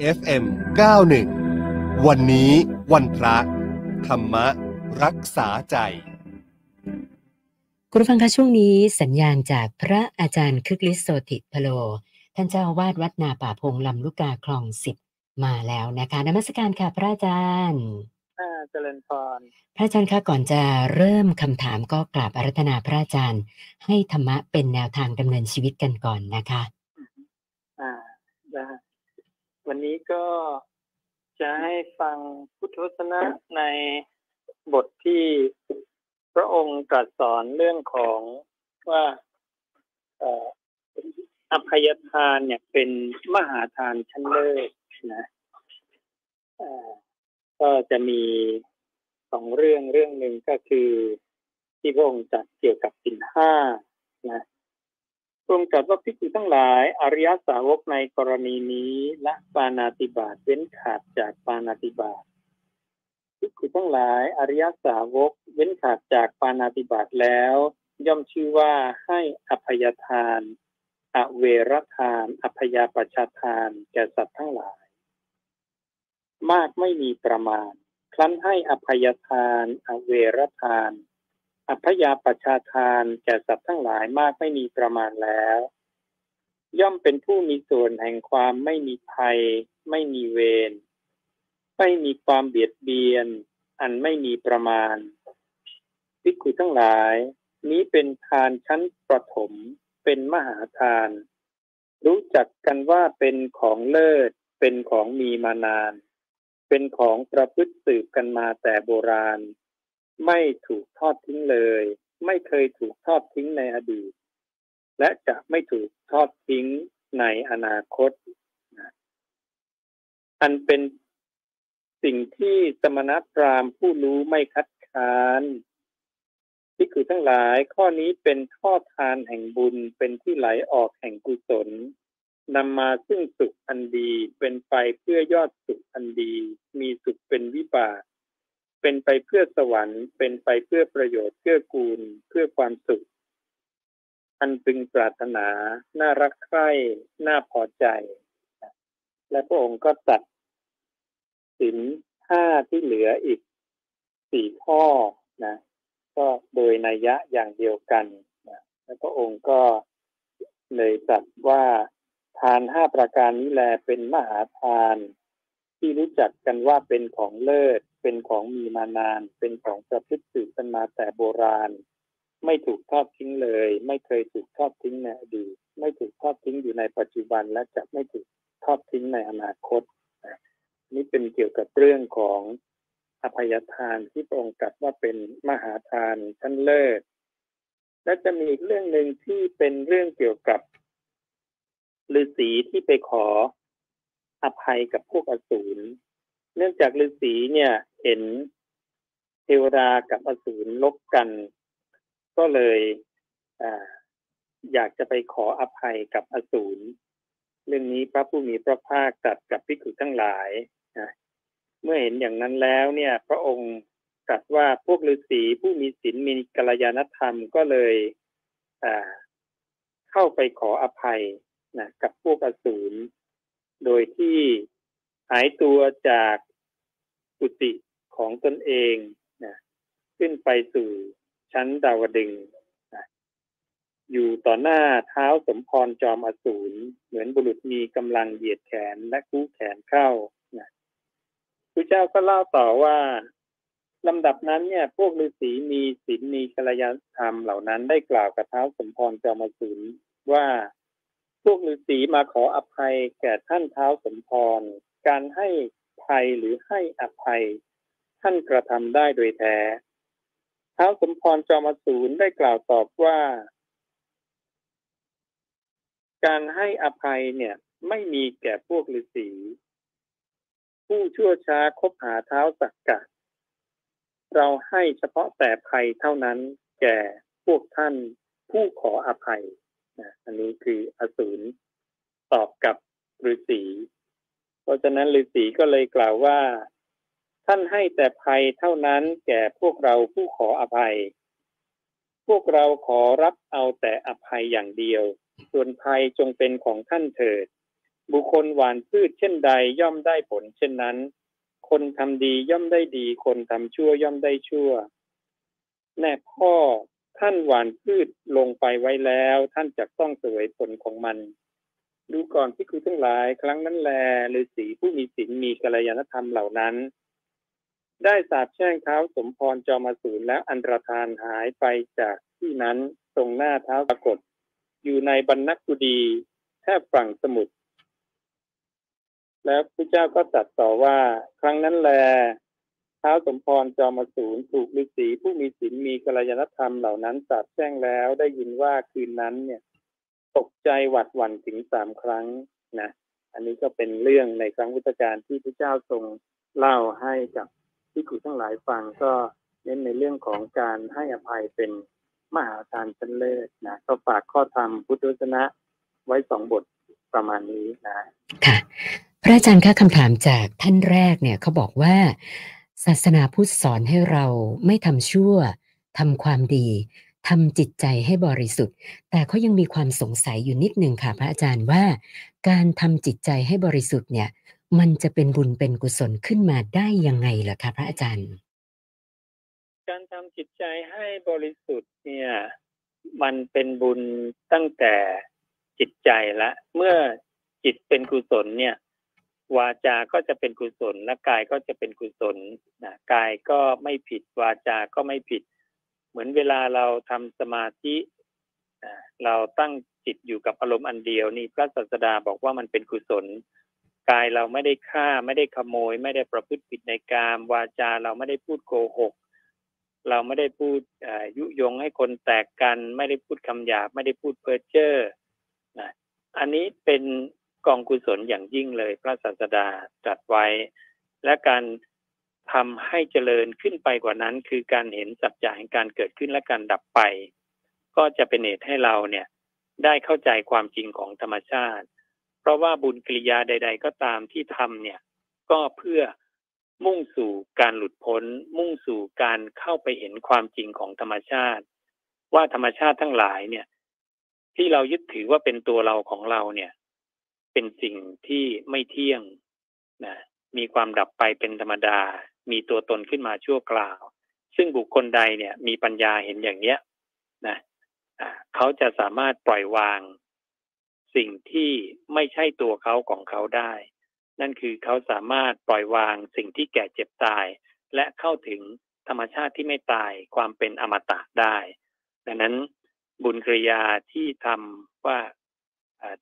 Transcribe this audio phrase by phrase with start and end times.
[0.00, 0.44] FM
[1.24, 2.50] 91 วันนี้
[2.92, 3.36] วันพระ
[4.06, 4.34] ธรรม
[5.02, 5.76] รักษาใจ
[7.92, 11.68] คุณฟังคะช่วงนี้สัญญาณจากพระอาจารย์คึกฤทธิ์โสติพโล
[12.36, 14.96] ท่านเจ้าอาวาสวัดนาป่าพงลำลูกกาคลองสิบ
[15.44, 17.84] มาแล้วนะคะนมัสการค่ะพระอาจารย์
[18.40, 19.40] อ่าเจริญพร
[19.76, 20.62] พระอาจารย์คะก่อนจะ
[20.96, 23.42] เริ่มคำถามก็กราบอารัธนาพระอาจารย์
[23.86, 26.62] ให้ธรรมะเป็นแนวทางดำเนินชีวิตกันก่อนนะคะ
[27.80, 27.92] อ่า
[28.52, 28.66] ได้
[29.70, 30.24] วันนี้ก็
[31.40, 32.16] จะให้ฟัง
[32.56, 33.22] พุทธวจนะ
[33.56, 33.62] ใน
[34.72, 35.24] บทที่
[36.34, 38.20] พระองค์ตรัสสอนเรื่องของ
[38.90, 39.04] ว่า
[41.52, 42.90] อภัยทานเนี่ยเป็น
[43.34, 44.70] มหาทานชั้นเลิศ
[45.14, 45.24] นะ
[47.60, 48.22] ก็จะมี
[49.32, 50.90] สองเรื่องเรื่องหนึ่งก็คือ
[51.80, 53.52] ที่พระองค์จัดเกี่ยวกับสินห้า
[54.30, 54.42] นะ
[55.46, 58.96] พระองค์ตรัสว่าพิจิทั้งหลายอริยสาวกในกรณีนี้
[59.26, 62.22] ละปานาติบาตเว้นขาดจากปานาติบาต
[63.38, 67.56] พิจิทั้งหลายอริยสาวกเว้นขาดจากปานาติบาตแล้ว
[68.06, 68.72] ย่อมชื่อว่า
[69.04, 70.40] ให้อภัยทาน
[71.16, 74.82] อเวรทาน อภยาปชาทานแก่สัตว์ทั้งหลาย
[76.50, 77.72] มากไม่มีประมาณ
[78.14, 80.92] ครั้นให้อภัยทาน อเวรทาน
[81.68, 85.58] อภยาปชาทานแก่สัตว์ทั้งหลายมากไม่มีประมาณแล้ว
[86.80, 89.38] ย่อมเป็นผู้มีส่วนแห่งความไม่มีภัย
[89.90, 90.38] ไม่มีเว
[90.70, 90.72] ร
[91.78, 93.26] ไม่มีความเบียดเบียน
[93.80, 94.96] อันไม่มีประมาณ
[96.22, 97.14] ภิกขุทั้งหลาย
[97.70, 99.52] นี้เป็นทานชั้นประถม
[100.04, 101.08] เป็นมหาทาน
[102.06, 105.92] รู้จักกันว่าเป็นของเลิศ เป็นของมีมานาน
[106.68, 109.40] เป็นของประพฤติสืบกันมาแต่โบราณ
[110.24, 111.84] ไม่ถูกทอดทิ้งเลย
[112.26, 114.12] ไม่เคยถูกทอดทิ้งในอดีต
[114.98, 116.66] และจะไม่ถูกทอดทิ้ง
[117.18, 118.10] ในอนาคต
[120.40, 120.80] อันเป็น
[122.04, 125.42] สิ่งที่สมณพราหมณ์ผู้รู้ไม่คัดค้าน
[126.74, 131.68] ที่คือทั้งหลายข้อนี้เป็นท่อทานแห่งบุญเป็นที่ไหลออกแห่งกุศล
[132.56, 136.32] นำมาซึ่งสุขอันดี เป็นไปเพื่อยอดสุขอันดี
[136.80, 138.00] มีสุขเป็นวิบาก
[138.80, 143.06] เป็นไปเพื่อสวรรค์ เป็นไปเพื่อประโยชน์เพื่อกูล เพื่อความสุข
[144.40, 145.48] อันพึงปรารถนา
[146.00, 146.68] น่ารักใคร่
[147.26, 147.86] น่าพอใจ
[149.30, 150.22] และพระองค์ก็ตัด
[151.60, 151.76] สิน
[152.30, 153.40] ห้าที่เหลืออีก
[154.30, 154.84] สี่ข้อ
[155.44, 155.56] นะ
[156.16, 158.06] ก็โดยนัยยะอย่างเดียวกัน
[158.48, 159.62] นะและพระองค์ก็
[160.76, 161.64] เลยตรัสว่า
[162.38, 164.96] ทานห้าประการนี้แลเป็นมหาทาน
[165.78, 171.70] ที่รู้จักกันว่าเป็นของเลิศ เป็นของมีมานาน เป็นของประพฤติสืบกันมาแต่โบราณ
[172.44, 178.26] ไม่ถูกทอดทิ้งเลย ไม่เคยถูกทอดทิ้งในอดีตไม่ถูกทอดทิ้งอยู่ในปัจจุบันและจะไม่ถูก
[178.64, 179.82] ทอดทิ้งในอนาคต
[180.94, 182.40] นี่เป็นเกี่ยวกับเรื่องของ
[183.22, 185.16] อภัยทานที่พระองค์ตรัสว่าเป็น
[185.48, 187.00] มหาทานชั้นเลิศ
[188.04, 190.60] และจะมีอีกเรื่องหนึ่งที่เป็นเรื่องเกี่ยวกับ
[192.14, 193.26] ฤาษีที่ไปขอ
[194.44, 195.82] อภัยกับพวกอสูร
[196.56, 197.72] เนื่องจากฤาษีเนี่ย
[198.02, 198.20] เห็น
[199.44, 201.28] เทวดากับอสูรลบกัน
[202.36, 202.80] ก็เลย
[203.62, 203.64] อ
[204.72, 206.82] อยากจะไปขออภัยกับอสูร
[207.66, 210.50] เรื่องนี้พระผู้มีพระภาคตรัสกับภิกษุทั้งหลาย
[211.82, 213.74] เมื่อเห็นอย่างนั้นแล้วเนี่ย พระองค์
[214.28, 217.94] ตรัสว่าพวกฤาษีผู้มีศีลมีกัลยาณธรรมก็เลย
[220.10, 221.22] เข้าไปขออภัย
[221.78, 222.92] นะกับพวกอสูร
[223.84, 224.38] โดยที่
[225.30, 225.78] หายตัว
[226.08, 226.36] จาก
[227.38, 227.72] กุฏิ
[228.16, 228.96] ของตนเอง
[229.44, 229.56] นะ
[230.18, 230.88] ขึ้นไปสู่
[231.52, 232.30] ชั้นดาวดึง
[232.94, 233.04] นะ
[234.12, 236.76] อยู่ต่อหน้าเท้าสมพรจอมอสูร
[237.06, 240.08] เหมือนบุรุษมีกำลังเหยียดแขนและกู้แขนเข้า
[240.58, 240.68] นะ
[241.72, 242.98] พระเจ้าก็เล่าต่อว่า
[244.06, 249.84] ลำดับนั้นเนี่ย พวกฤาษีมีศีลมีกัลยาณธรรมเหล่านั้นได้กล่าวกับเท้าสมพรจอมอสูร
[250.32, 250.46] ว่า
[251.44, 254.30] พวกฤาษีมาขออภัยแก่ท่านเท้าสมพ
[254.60, 254.62] ร
[255.08, 255.48] การให้
[256.04, 257.42] ภัยหรือให้อภัย
[258.22, 259.56] ท่านกระทำได้โดยแท้
[260.74, 263.18] เท้าสมพรจอมสูรได้กล่าวตอบว่า
[266.26, 267.54] การให้อภัยเนี่ย
[267.88, 269.28] ไม่มีแก่พวกฤาษี
[270.86, 273.00] ผู้ชั่วช้าคบหาเท้าสักกะ
[274.34, 276.38] เราให้เฉพาะแต่ภัยเท่านั้น
[276.80, 276.98] แก่
[277.46, 277.94] พวกท่าน
[278.50, 279.44] ผู้ขออภัย
[280.00, 281.44] นะอันนี้คืออสูร
[282.32, 282.76] ตอบกับ
[283.32, 283.62] ฤาษี
[284.66, 286.40] เพราะฉะนั้นฤาษีก็เลยกล่าวว่า
[287.46, 290.96] ท่านให้แต่ภัยเท่านั้นแก่พวกเราผู้ขออภัย
[292.28, 295.02] พวกเราขอรับเอาแต่อภัยอย่างเดียว
[295.52, 297.46] ส่วนภัยจงเป็นของท่านเถิด
[298.12, 300.96] บุคคลหวานพืชเช่นใดย่อมได้ผลเช่นนั้น
[301.68, 304.70] คนทำดีย่อมได้ดี คนทำชั่วย่อมได้ชั่ว
[306.00, 306.54] แน่พ่อ
[307.18, 311.16] ท่านหวานพืชลงไปไว้แล้ว ท่านจะต้องเสวยผลของมัน
[312.12, 313.90] ดูก่อนที่คุณทั้งหลายครั้งนั้นแล
[314.34, 316.74] ฤาษีผู้มีศีลมีกัลยาณธรรมเหล่านั้น
[318.04, 321.64] ได้สาบแช่งเท้าสมพรจอมาสูรแล้วอันตรธานหายไป
[321.98, 322.76] จากที่นั้น
[323.16, 324.18] ตรงหน้าเท้าปรากฏ
[324.84, 325.98] อยู่ในบรรณกุดี
[326.62, 327.52] แทบฝั่งสมุทร
[329.46, 330.98] แล้วพระเจ้าก็ตรัสต่อว่า
[331.40, 331.90] ครั้งนั้นแล
[333.00, 339.60] เท้าสมพรจอมาสูรถูกฤาษีผู้มีศีลมีกัลยาณธรรมเหล่านั้นสาบแช่งแล้วได้ยินว่าคืนนั้นเนี่ย
[340.36, 342.26] ตกใจหวัดหวั่นถึงสามครั้ง
[342.80, 342.90] นะ
[343.34, 346.02] อันนี้ก็เป็นเรื่องในครั้งพุทธกาลที่พระเจ้าทรง
[346.58, 347.46] เล่าให้กับ
[347.92, 349.12] ที่ขุทั้งหลายฟังก็
[349.64, 351.70] เน้นในเรื่องของการให้อภัยเป็น
[352.34, 355.42] มหาทานชั้นเลิศนะก็ฝากข้อธรรมพุทธวจนะ
[356.06, 356.64] ไว้สองบท
[357.14, 357.96] ประมาณนี้นะ
[358.46, 358.56] ค่ะ
[359.22, 361.96] พระอาจารย์คะคำถามจากท่านแรกเนี่ยเขาบอกว่า
[362.84, 364.26] ศาสนาพุทธสอนให้เรา
[364.66, 365.34] ไม่ทำชั่ว
[365.98, 366.68] ทำความดี
[367.28, 368.76] ทำจิตใจให้บริสุทธิ์
[369.10, 371.84] แต่เขายังมีความสงสัยอยู่นิดหนึ่งค่ะ พระอาจารย์ว่า
[372.48, 374.28] การทำจิตใจให้บริสุทธิ์เนี่ย
[374.78, 378.28] มันจะเป็นบุญเป็นกุศลขึ้นมาได้ยังไงล่ะคะพระอาจารย์
[379.88, 382.30] การทำจิตใจให้บริสุทธิ์เนี่ย
[383.22, 384.00] มันเป็นบุญ
[384.52, 384.94] ตั้งแต่
[385.78, 386.10] จิตใจ
[386.42, 386.94] ละ เมื่อ
[387.64, 388.74] จิตเป็นกุศลเนี่ย
[389.56, 392.36] วาจาก็จะเป็นกุศลและกายก็จะเป็นกุศล
[392.84, 395.42] นะกายก็ไม่ผิดวาจาก็ไม่ผิด
[396.16, 397.96] เหมือนเวลาเราทำสมาธิ
[399.24, 399.72] เราตั้ง
[400.06, 403.24] จิตอยู่กับอารมณ์อันเดียวนี่พระศาสดาบอกว่ามันเป็นกุศล
[404.10, 409.12] กายเราไม่ได้ฆ่าไม่ได้ขโมย ไม่ได้ประพฤติผิดในกามวาจาเราไม่ได้พูดโกหก
[410.08, 410.80] เราไม่ได้พูด
[411.38, 414.94] ยุยงให้คนแตกกัน ไม่ได้พูดคำหยาบ ไม่ได้พูดเพ้อเจ้อ
[415.78, 415.90] นะ
[416.38, 417.02] อันนี้เป็น
[417.66, 419.66] กองกุศลอย่างยิ่งเลย พระศาสดา
[420.04, 420.46] ตรัสไว้
[421.24, 421.62] และการ
[422.52, 427.00] ทำให้เจริญขึ้นไปกว่านั้น คือการเห็นสัจจะแห่งการเกิดขึ้นและการดับไป
[427.96, 429.26] ก็จะเป็นเหตุให้เราเนี่ย
[429.84, 431.86] ได้เข้าใจความจริงของธรรมชาติ
[432.40, 435.00] เพราะว่าบุญกิริยาใด ๆ ก็ตามที่ทำเนี่ย
[435.50, 436.02] ก็เพื่อ
[436.84, 438.24] มุ่งสู่การหลุดพ้น
[438.58, 441.64] มุ่งสู่การเข้าไปเห็นความจริงของธรรมชาติ
[442.34, 443.66] ว่าธรรมชาติทั้งหลายเนี่ย
[444.56, 446.70] ที่เรายึดถือว่าเป็นตัวเราของเราเนี่ย
[447.52, 447.96] เป็นสิ่ง
[448.28, 449.22] ที่ไม่เที่ยง
[450.06, 450.16] นะ
[450.56, 452.00] มีความดับไปเป็นธรรมดา
[452.50, 453.98] มีตัวตนขึ้นมาชั่วคราว
[454.56, 456.78] ซึ่งบุคคลใดเนี่ยมีปัญญาเห็นอย่างเนี้ย
[457.46, 457.58] นะ
[458.54, 460.00] เขาจะสามารถปล่อยวาง
[461.16, 461.72] สิ่งที่
[462.14, 463.72] ไม่ใช่ตัวเขาของเขาได้
[464.40, 467.46] นั่นคือเขาสามารถปล่อยวางสิ่งที่แก่เจ็บตาย
[467.94, 468.60] และเข้าถึง
[469.08, 471.56] ธรรมชาติที่ไม่ตายความเป็นอมตะได้
[472.26, 472.54] ดังนั้น
[473.24, 473.82] บุญกริยา
[474.12, 475.18] ที่ทำว่า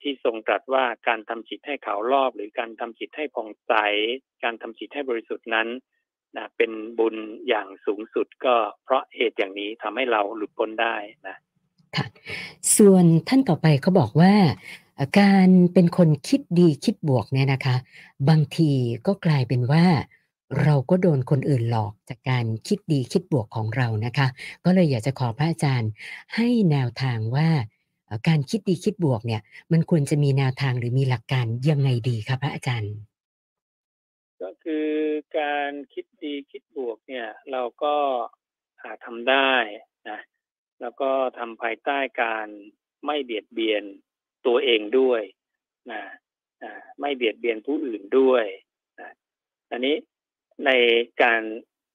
[0.03, 3.73] ที่ทรงตรัสว่าการทำจิตให้เขารอบ หรือการทำจิตให้ผ่องใส
[4.44, 5.69] การทำจิตให้บริสุทธิ์นั้น
[6.36, 7.16] นะเป็นบุญ
[7.48, 8.54] อย่างสูงสุดก็
[8.84, 10.94] เพราะเหตุอย่างนี้ทำให้เราหลุดพ้นได้
[11.28, 11.36] นะ
[11.96, 12.06] ค่ะ
[12.76, 14.32] ส่วนท่านต่อไปเขาบอกว่า
[15.20, 17.76] การเป็นคนคิดดีคิดบวกเนี่ยนะคะ
[18.28, 18.70] บางที
[19.06, 19.84] ก็กลายเป็นว่า
[20.62, 24.26] เราก็โดนคนอื่นหลอกจากการคิดดีคิดบวกของเรานะคะ
[24.64, 25.90] ก็เลยอยากจะขอพระอาจารย์
[26.34, 27.48] ให้แนวทางว่า
[28.28, 29.42] การคิดดีคิดบวกเนี่ย
[29.72, 32.93] มันควรจะมีแนวทางหรือมีหลักการยังไงดีครับพระอาจารย์
[34.44, 34.89] ก็คือ
[35.39, 37.96] การคิดดีคิดบวกเนี่ย เราก็
[38.82, 39.55] หาทำได้
[40.10, 40.20] นะ
[40.81, 42.48] แล้วก็ทำภายใต้การ
[43.06, 43.82] ไม่เบียดเบียน
[44.46, 45.22] ตัวเองด้วย
[45.93, 46.03] นะ
[47.01, 48.44] ไม่เบียดเบียนผู้อื่นด้วย
[49.01, 49.10] นะ
[49.70, 49.96] อันนี้
[50.67, 50.70] ใน
[51.22, 51.43] การ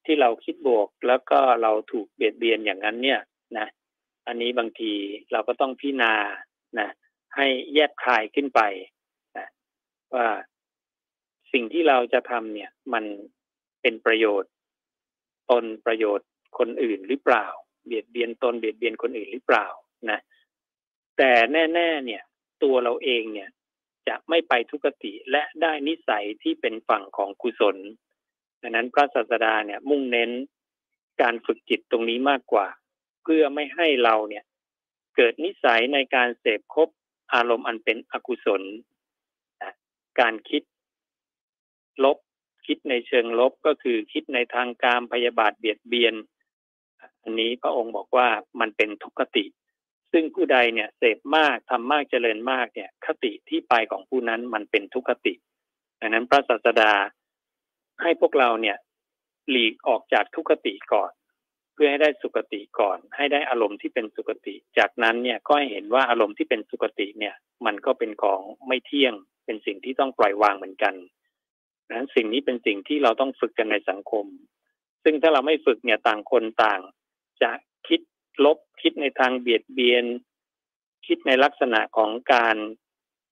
[0.05, 3.21] ที่เราคิดบวกแล้วก็เราถูกเบียดเบียนอย่างนั้นเนี่ย
[3.57, 3.67] นะ
[4.27, 4.93] อันนี้บางที
[5.31, 6.13] เราก็ต้องพิจารณา
[6.79, 6.89] นะ
[7.35, 8.61] ให้แยกคายขึ้นไป
[9.37, 9.47] นะ
[10.13, 10.27] ว่า
[11.53, 13.03] สิ่งที่เราจะทำเนี่ยมัน
[13.81, 14.51] เป็นประโยชน์
[15.51, 16.27] ตนประโยชน์
[16.57, 17.45] คนอื่นหรือเปล่า
[17.85, 19.67] เบียดเบียนตนเบียดเบียนคนอื่นหรือเปล่า
[20.09, 20.19] นะ
[21.17, 22.23] แต่แน่ๆเนี่ย
[22.63, 23.49] ตัวเราเองเนี่ย
[24.07, 27.77] จะไม่ไปทุกติและได้นิสัยที่เป็นฝั่งของกุศล
[28.61, 30.31] ดังนั้นพระศาสดาเนี่ยมุ่งเน้น
[31.21, 32.67] การฝึกจิตตรงนี้มากกว่า
[33.23, 34.43] เพื่อไม่ให้เราเนี่ย
[35.15, 36.89] เกิดนิสัยในการเสพคบ
[37.33, 38.61] อารมณ์อันเป็นอกุศล
[40.19, 40.63] การคิด
[42.03, 42.17] ลบ
[42.67, 46.15] คิดในเชิงลบก็คือคิดในทางการพยาบาทเบียดเบียน
[47.23, 48.27] อันนี้พระองค์บอกว่า
[48.59, 49.45] มันเป็นทุกขติ
[50.11, 55.33] ซึ่งผู้ใดเนี่ยเสพมากทำมากเจริญมากเนี่ยคติที่ไปของผู้นั้นมันเป็นทุกขติ
[55.99, 56.93] ดังนั้นพระศาสดา
[58.01, 58.77] ให้พวกเราเนี่ย
[59.49, 61.11] หลีกออกจากทุกขติก่อน
[61.81, 69.13] พื่อให้ได้สุคติก่อน ให้ได้อารมณ์ที่เป็นสุคติ จากนั้นเนี่ยก็ให้เห็นว่าอารมณ์ที่เป็นสุคติเนี่ย มันก็เป็นของไม่เที่ยง
[69.45, 70.93] เป็นสิ่งที่ต้องปล่อยวางเหมือนกัน
[71.91, 74.25] นะสิ่งนี้เป็นสิ่งที่เราต้องฝึกกันในสังคม
[75.03, 76.79] ซึ่งถ้าเราไม่ฝึกเนี่ยต่างคนต่าง
[77.41, 77.51] จะ
[77.87, 78.01] คิด
[78.45, 80.05] ลบคิดในทางเบียดเบียน
[81.07, 82.55] คิดในลักษณะของการ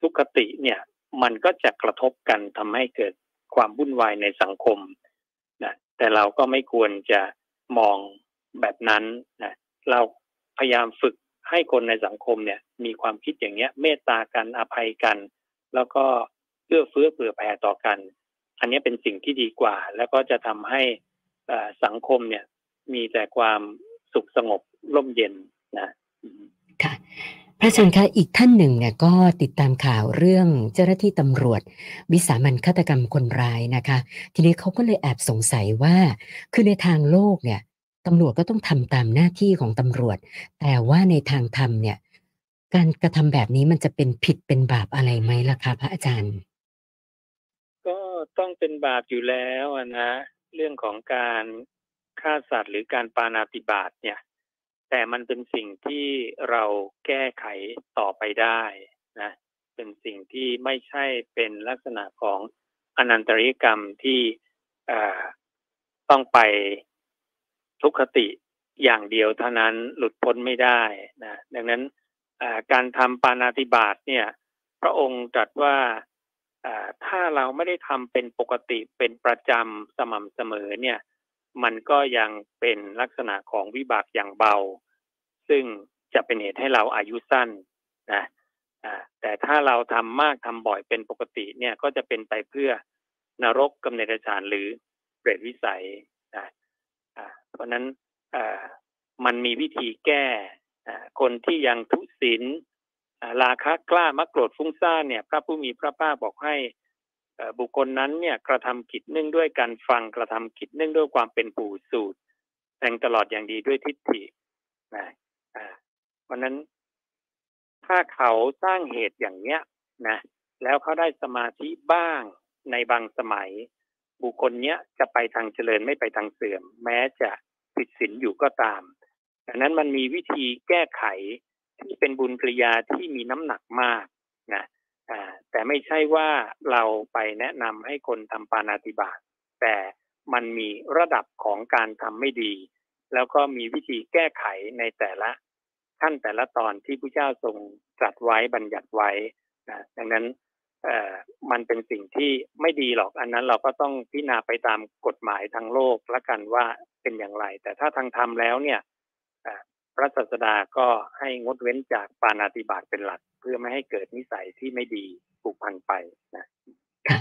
[0.01, 0.79] ทุกขติเนี่ย
[1.21, 3.13] มันก็จะกระทบกันทำให้เกิด
[3.55, 4.79] ความวุ่นวายในสังคม
[5.63, 7.21] นะแต่เราก็ไม่ควรจะ
[7.77, 7.97] มอง
[8.61, 9.03] แบบนั้น
[9.43, 9.53] นะ
[9.89, 9.99] เรา
[10.57, 11.15] พยายามฝึก
[11.49, 15.17] ให้คนในสังคมเนี่ย มีความคิดอย่างเงี้ย เมตตากันอภัยกัน
[15.75, 16.05] แล้วก็
[16.67, 17.97] เอื้อเฟื้อเผื่อแผ่ต่อกัน
[18.59, 20.81] อันนี้เป็นสิ่งที่ดีกว่า แล้วก็จะทำให้
[21.83, 22.45] สังคมเนี่ย
[22.93, 23.61] มีแต่ความ
[24.13, 24.61] สุขสงบ
[24.95, 25.33] ร่มเย็น
[25.77, 25.89] นะ
[26.83, 26.93] ค่ะ
[27.59, 31.61] พระอาจารย์คะอีกท่านหนึ่งเนี่ยก็ติดตามข่าวเรื่องเจ้าหน้าที่ตำรวจ
[32.11, 33.97] วิสามันฆาตกรรมคนร้ายนะคะ
[34.33, 35.95] ทีนี้เขาก็เลยแอบสงสัยว่า
[36.53, 37.59] คือในทางโลกเนี่ย
[38.07, 40.17] ตำรวจก็ต้องทำตามหน้าที่ของตำรวจ
[40.59, 41.97] แต่ว่าในทางธรรมเนี่ย
[42.75, 46.33] การกระทำแบบนี้มันจะเป็นผิดเป็นบาปอะไรไหมล่ะคะพระอาจารย์
[48.39, 49.67] ต้องเป็นบาปอยู่แล้ว
[49.99, 50.11] นะ
[50.55, 51.45] เรื่องของการ
[52.21, 54.19] ฆ่าสัตว์หรือการปานาติบาตเนี่ย
[54.89, 56.07] แต่มันเป็นสิ่งที่
[56.49, 56.63] เรา
[57.05, 57.45] แก้ไข
[57.97, 58.61] ต่อไปได้
[59.21, 59.31] นะ
[59.75, 62.39] เป็นสิ่งที่ไม่ใช่เป็นลักษณะของ
[62.97, 64.21] อนันตริกรรมที่
[66.09, 66.39] ต้องไป
[67.81, 68.27] ทุกขติ
[68.83, 70.81] อย่างเดียวเท่านั้นหลุดพ้นไม่ได้
[71.23, 71.81] นะดังนั้น
[72.71, 74.25] การทำปานาติบาตเนี่ย
[74.81, 75.77] พระองค์ตรัสว่า
[77.05, 80.99] ถ้าเราไม่ได้ทำเป็นปกติเป็นประจำสม่ำเสมอเนี่ย
[81.63, 84.55] มันก็ยังเป็นลักษณะของวิบากอย่างเบา
[85.49, 85.63] ซึ่ง
[86.13, 87.49] จะเป็นเหตุให้เราอายุสั้น
[88.13, 88.23] นะ
[89.21, 92.71] แต่ถ้าเราทำมากทำบ่อยเป็นปกติเนี่ยก็จะเป็นไปเพื่อ
[93.43, 94.67] นรกกำเนิดฌานหรือ
[95.19, 95.83] เปรตวิสัย
[96.35, 96.45] นะ
[97.49, 97.85] เพราะนั้น
[99.25, 100.25] มันมีวิธีแก้
[101.19, 102.43] คนที่ยังทุศีล
[103.43, 106.55] ราคะกล้ามักโกรธฟุ้งซ่านเนี่ย พระผู้มีพระภาคบอกให้
[107.59, 112.19] บุคคลนั้นเนี่ยกระทำกิจเนื่องด้วยการฟังกระทำกิจเนื่องด้วยความเป็นผู้สูตร
[112.79, 114.21] แต่งตลอดอย่างดีด้วยทิฏฐิ
[114.95, 115.07] นะ
[116.23, 116.55] เพราะนั้น
[117.85, 118.31] ถ้าเขา
[118.63, 119.61] สร้างเหตุอย่างเนี้ย
[120.07, 120.17] นะ
[120.63, 122.21] แล้วเขาได้สมาธิบ้าง
[122.71, 123.49] ในบางสมัย
[124.23, 127.29] บุคคลเนี้ยจะไปทางเจริญไม่ไปทางเสื่อม แม้จะ
[127.75, 128.81] ผิดศีลอยู่ก็ตาม
[129.47, 131.03] ดังนั้นมันมีวิธีแก้ไข
[131.81, 134.05] ที่เป็นบุญกริยาที่มีน้ำหนักมาก
[134.53, 134.63] นะ
[135.51, 136.29] แต่ไม่ใช่ว่า
[136.71, 139.19] เราไปแนะนำให้คนทำปานาติบาต
[139.61, 139.75] แต่
[140.33, 142.53] มันมีระดับของการทำไม่ดี
[143.13, 144.45] แล้วก็มีวิธีแก้ไข
[144.79, 145.29] ในแต่ละ
[146.01, 147.55] ขั้นแต่ละตอนที่พระเจ้าทรง
[147.99, 149.11] ตรัสไว้บัญญัติไว้
[149.69, 150.25] นะดังนั้น
[150.83, 151.11] เอ่อ
[151.51, 152.31] มันเป็นสิ่งที่
[152.61, 156.65] ไม่ดีหรอกอันนั้นเราก็ต้องพิจารณาไปตามกฎหมายทางโลกละกันว่า
[157.01, 158.79] เป็นอย่างไร แต่ถ้าทางธรรมแล้วเนี่ย
[159.97, 160.87] พระศาสดาก็
[161.19, 165.05] ให้งดเว้นจากปานาติบาตเป็นหลัก เพื่อไม่ให้เกิดนิสัยที่ไม่ดี
[165.41, 165.91] ผูกพันไป
[166.35, 166.45] นะ
[167.09, 167.19] ค่ะ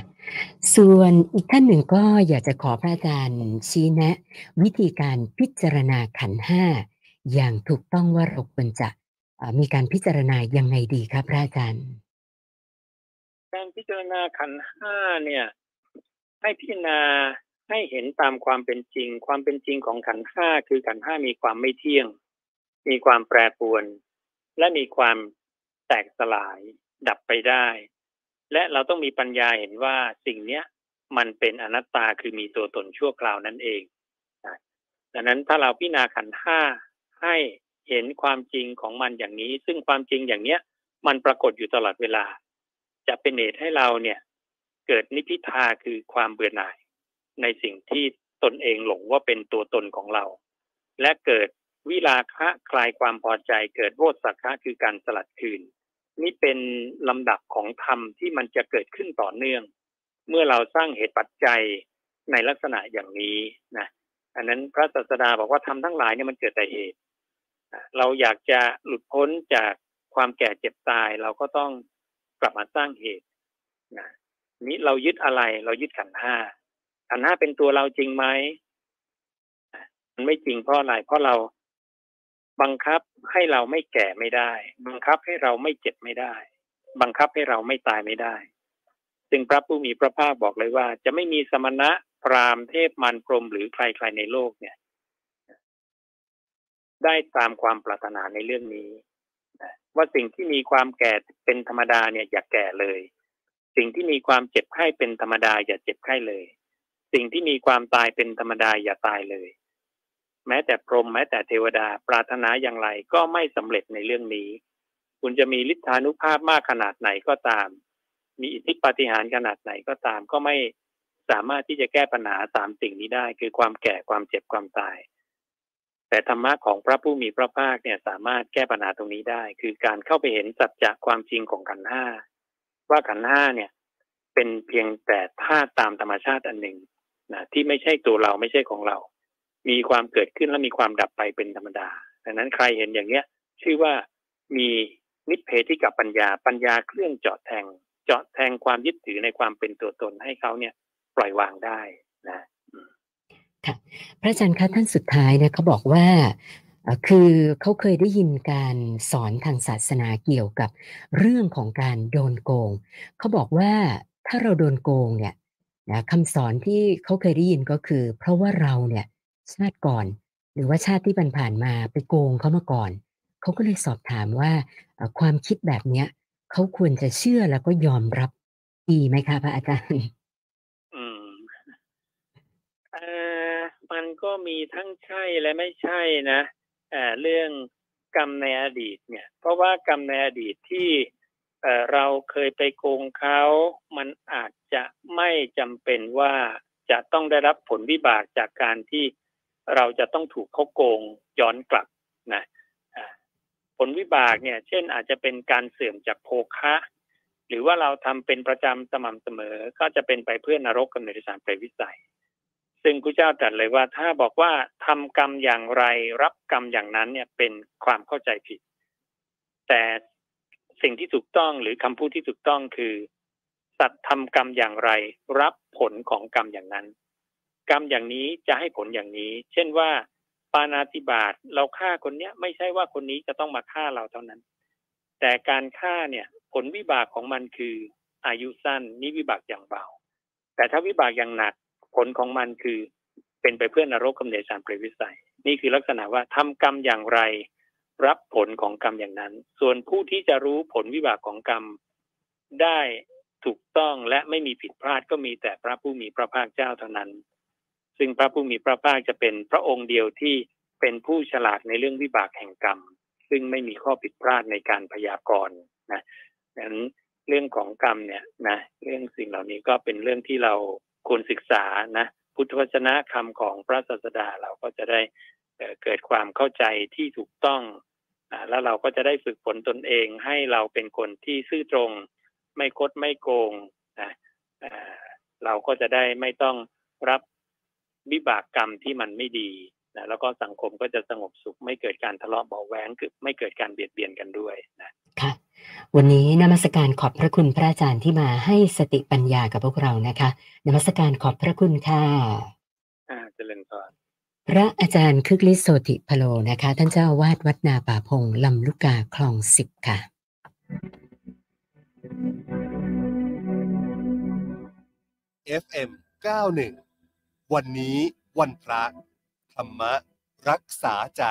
[0.74, 4.16] ส่วนอีกท่านหนึ่งก็อยากจะขอพระอาจารย์ชี้แนะ
[4.62, 6.64] วิธีการพิจารณาขันห้า
[7.32, 8.88] อย่างถูกต้องว่าเราควรจะ
[9.58, 11.84] มีการพิจารณายังไงดีครับพระอาจารย์
[13.54, 15.44] การพิจารณาขันห้าเนี่ย
[16.42, 16.98] ให้พิจารณา
[17.68, 22.06] ให้เห็นตามความเป็นจริง ความเป็นจริงของขันห้าคือขันห้ามีความไม่เที่ยง
[22.90, 23.84] มีความแปรปรวน
[24.58, 25.16] และมีความ
[25.88, 26.60] แตกสลาย
[27.08, 27.66] ดับไปได้
[28.52, 30.64] และเราต้องมีปัญญาเห็นว่าสิ่งเนี้ย
[31.16, 33.82] มันเป็นอนัตตาคือมีตัวตนชั่วคราวนั่นเอง
[35.14, 36.60] ดังนั้นถ้าเราพิจารณาขันห้า
[37.22, 37.36] ให้
[37.88, 40.60] เห็นความจริงของมันอย่างนี้ ซึ่งความจริงอย่างเนี้ย
[41.06, 42.24] มันปรากฏอยู่ตลอดเวลา
[43.08, 44.18] จะเป็นเหตุให้เราเนี่ย
[44.86, 46.76] เกิดนิพิทาคือความเบื่อหน่าย
[47.42, 48.04] ในสิ่งที่
[48.44, 50.24] ตนเองหลงว่าเป็นตัวตนของเรา
[51.00, 51.48] และเกิด
[51.88, 55.60] วิลาคะคลายความพอใจเกิดโวสักคะคือการสลัดคืน
[56.22, 56.58] นี่เป็น
[57.08, 59.62] ลำดับของธรรมที่มันจะเกิดขึ้นต่อเนื่อง
[60.28, 61.62] เมื่อเราสร้างเหตุปัจจัย
[62.32, 63.38] ในลักษณะอย่างนี้
[63.78, 63.86] นะ
[64.36, 66.98] อันนั้นพระศาสดาบอกว่าทำทั้งหลายเนี่ยมันเกิดแต่เหตุ
[67.98, 69.72] เราอยากจะหลุดพ้นจาก
[70.14, 71.70] ความแก่เจ็บตายเราก็ต้อง
[72.40, 73.26] กลับมาสร้างเหตุ
[73.98, 74.08] นะ
[74.64, 76.34] นี้เรายึดอะไรเรายึดขันห้า
[77.10, 78.24] ขันห้าเป็นตัวเราจริงไหม
[80.14, 81.34] มันไม่จริงเพราะอะไรเพราะเรา
[82.62, 83.00] บังคับ
[83.32, 84.52] ให้เราไม่แก่ไม่ได้
[84.86, 86.34] บังคับให้เราไม่เจ็บไม่ได้
[87.00, 88.36] บังคับให้เราไม่ตายไม่ได้
[89.30, 91.90] ซึ่งพระผู้มีพระภาคบอกเลยว่า จะไม่มีสมณะ
[92.24, 94.76] พราหมณ์เทพมันพรมหรือใครๆในโลกเนี่ย
[97.04, 98.90] ได้ตามความปรารถนาในเรื่องนี้
[99.96, 101.12] ว่าสิ่งที่มีความแก่
[101.44, 103.00] เป็นธรรมดาเนี่ยอย่าแก่เลย
[103.76, 106.44] สิ่งที่มีความเจ็บไข้เป็นธรรมดาอย่าเจ็บไข้เลย
[107.12, 109.48] สิ่งที่มีความตายเป็นธรรมดาอย่าตายเลย
[110.48, 114.48] แม้แต่พรหมแม้แต่เทวดาปรารถนาอย่างไรก็ไม่สำเร็จในเรื่องนี้
[115.20, 117.68] คุณจะมีฤทธานุภาพมากขนาดไหนก็ตาม
[118.40, 120.56] มีอิทธิปาฏิหาริย์ขนาดไหนก็ตามก็ไม่
[121.30, 124.96] สามารถที่จะแก้ปัญหาสามสิ่งนี้ได้ คือความแก่ความเจ็บความตาย
[126.08, 132.04] แต่ธรรมะของพระผู้มีพระภาคเนี่ยสามารถแก้ปัญหาตรงนี้ได้ คือการเข้าไปเห็นสัจจะความจริงของขันห้า
[132.90, 133.70] ว่าขันห้าเนี่ย
[134.34, 136.78] เป็นเพียงแต่ธาตุตามธรรมชาติอันหนึ่ง
[137.32, 138.96] นะที่ไม่ใช่ตัวเราไม่ใช่ของเรา
[139.68, 141.88] มีความเกิดขึ้นและมีความดับไปเป็นธรรมดา
[142.24, 143.24] ดังนั้นใครเห็นอย่างเนี้ย
[143.62, 143.92] ชื่อว่า
[144.56, 144.68] มี
[145.30, 147.64] นิเพธิกับปัญญาปัญญาเครื่องเจาะแทง
[148.04, 150.72] เจาะแทงความยึดถือในความเป็นตัวตนให้เขาเนี่ย
[151.16, 151.80] ปล่อยวางได้
[152.28, 152.44] นะ
[153.66, 153.74] ค่ะ
[154.20, 156.06] พระอาจารย์คะท่านสุดท้ายเนี่ยเขาบอกว่า
[157.08, 157.30] คือ
[157.60, 158.76] เขาเคยได้ยินการ
[159.10, 160.70] สอนทางศาสนาเกี่ยวกับ
[161.18, 162.70] เรื่องของการโดนโกง
[163.18, 163.72] เขาบอกว่า
[164.26, 165.34] ถ้าเราโดนโกงเนี่ย
[165.90, 169.06] นะคำสอนที่เขาเคยได้ยินก็คือ เพราะว่าเราเนี่ย
[169.54, 170.06] ชาติก่อน
[170.54, 172.90] หรือว่าชาติที่ผ่านมาไปโกงเขามาก่อน
[173.40, 174.52] เขาก็เลยสอบถามว่า
[175.18, 176.06] ความคิดแบบเนี้ย
[176.52, 178.30] เขาควรจะเชื่อแล้วก็ยอมรับ
[178.90, 180.10] ดีไหมคะพระอาจารย์
[180.94, 181.28] อืม
[182.92, 182.98] เอ
[183.54, 183.56] อ
[183.92, 186.00] มันก็มีทั้งใช่และไม่ใช่
[186.30, 186.40] นะ
[186.90, 187.50] เออเรื่อง
[188.16, 190.90] กรรมในอดีตเนี่ย เพราะว่ากรรมในอดีตที่
[191.62, 193.42] เออเราเคยไปโกงเขา
[193.96, 194.82] มันอาจจะ
[195.16, 196.34] ไม่จำเป็นว่า
[196.90, 199.04] จะต้องได้รับผลวิบากจากการที่
[199.74, 201.00] เราจะต้องถูกเขาโกง
[201.40, 201.86] ย้อนกลับ
[202.34, 202.42] นะ
[203.78, 206.74] ผลวิบากเนี่ย เช่นอาจจะเป็นการเสื่อมจากโภคะ
[207.48, 211.98] หรือว่าเราทำเป็นประจำสม่ำเสมอ ก็จะเป็นไปเพื่อนรกกับเนรสารเปรวิสัย
[212.82, 214.52] ซึ่งพระเจ้าตรัสเลยว่าถ้าบอกว่า
[214.86, 215.84] ทำกรรมอย่างไร
[216.22, 217.52] รับกรรมอย่างนั้นเนี่ยเป็น
[217.84, 218.60] ความเข้าใจผิด
[219.68, 219.82] แต่
[220.82, 222.94] สิ่งที่ถูกต้องหรือคำพูดที่ถูกต้องคือ
[223.78, 224.90] สัตว์ทำกรรมอย่างไร
[225.40, 226.86] รับผลของกรรมอย่างนั้น
[227.70, 229.90] กรรมอย่างนี้จะให้ผลอย่างนี้ เช่นว่า
[230.52, 234.40] ปานาติบาตเราฆ่าคนเนี้ย ไม่ใช่ว่าคนนี้จะต้องมาฆ่าเราเท่านั้น
[235.20, 237.76] แต่การฆ่าเนี่ย ผลวิบากของมันคือ
[238.26, 239.84] อายุสั้นนี่วิบากอย่างเบา
[240.56, 241.54] แต่ถ้าวิบากอย่างหนัก
[241.96, 242.78] ผลของมันคือ
[243.42, 247.20] เป็นไปเพื่อนรกกำเนิดสารเปรวิสัย นี่คือลักษณะว่าทำกรรมอย่างไร
[248.06, 251.64] รับผลของกรรมอย่างนั้น ส่วนผู้ที่จะรู้ผลวิบากของกรรม
[252.62, 252.80] ได้
[253.44, 257.10] ถูกต้องและไม่มีผิดพลาดก็มีแต่พระผู้มีพระภาคเจ้าเท่านั้น
[257.98, 260.34] ซึ่งพระผู้มีพระภาคจะเป็นพระองค์เดียวที่
[260.80, 262.80] เป็นผู้ฉลาดในเรื่องวิบากแห่งกรรม
[263.30, 265.58] ซึ่งไม่มีข้อผิดพลาดในการพยากรณ์
[265.92, 266.02] นะ
[266.56, 266.76] ดังนั้น
[267.28, 270.54] เรื่องของกรรมเนี่ยนะเรื่องสิ่งเหล่านี้ก็เป็นเรื่องที่เรา
[271.08, 271.64] ควรศึกษา
[271.98, 275.00] นะพุทธวจนะคำของพระศาสดาเราก็จะได้
[275.82, 277.62] เกิดความเข้าใจที่ถูกต้อง
[278.48, 281.90] แล้วเราก็จะได้ฝึกฝนตนเองให้เราเป็นคนที่ซื่อตรง
[282.56, 283.52] ไม่คดไม่โกง
[284.00, 284.10] นะ
[285.44, 286.56] เราก็จะได้ไม่ต้อง
[287.10, 287.20] รับ
[288.12, 289.50] วิบากกรรมที่มันไม่ดี
[289.96, 294.90] นะแล้วก็สังคมก็จะสงบสุข ไม่เกิดการทะเลาะเบาแหวงคือไม่เกิดการเบียดเบียนกันด้วยนะ
[295.20, 295.32] ค่ะ
[295.96, 300.28] วันนี้นมัสการขอบพระคุณพระอาจารย์ที่มาให้สติปัญญากับพวกเรานะคะ
[300.66, 302.04] นมัสการขอบพระคุณค่ะ
[303.10, 303.90] อ่าเจริญพร
[304.48, 309.98] พระอาจารย์คึกฤทธิ์โสติพโลนะคะ ท่านเจ้าวาดวัดนาป่าพงลำลูกกาคลองสิบค่ะ
[315.62, 315.90] FM
[316.22, 316.85] 91
[317.54, 317.98] วันนี้
[318.38, 318.84] วันพระ
[319.54, 319.80] ธรรม
[320.48, 321.24] รักษาใจ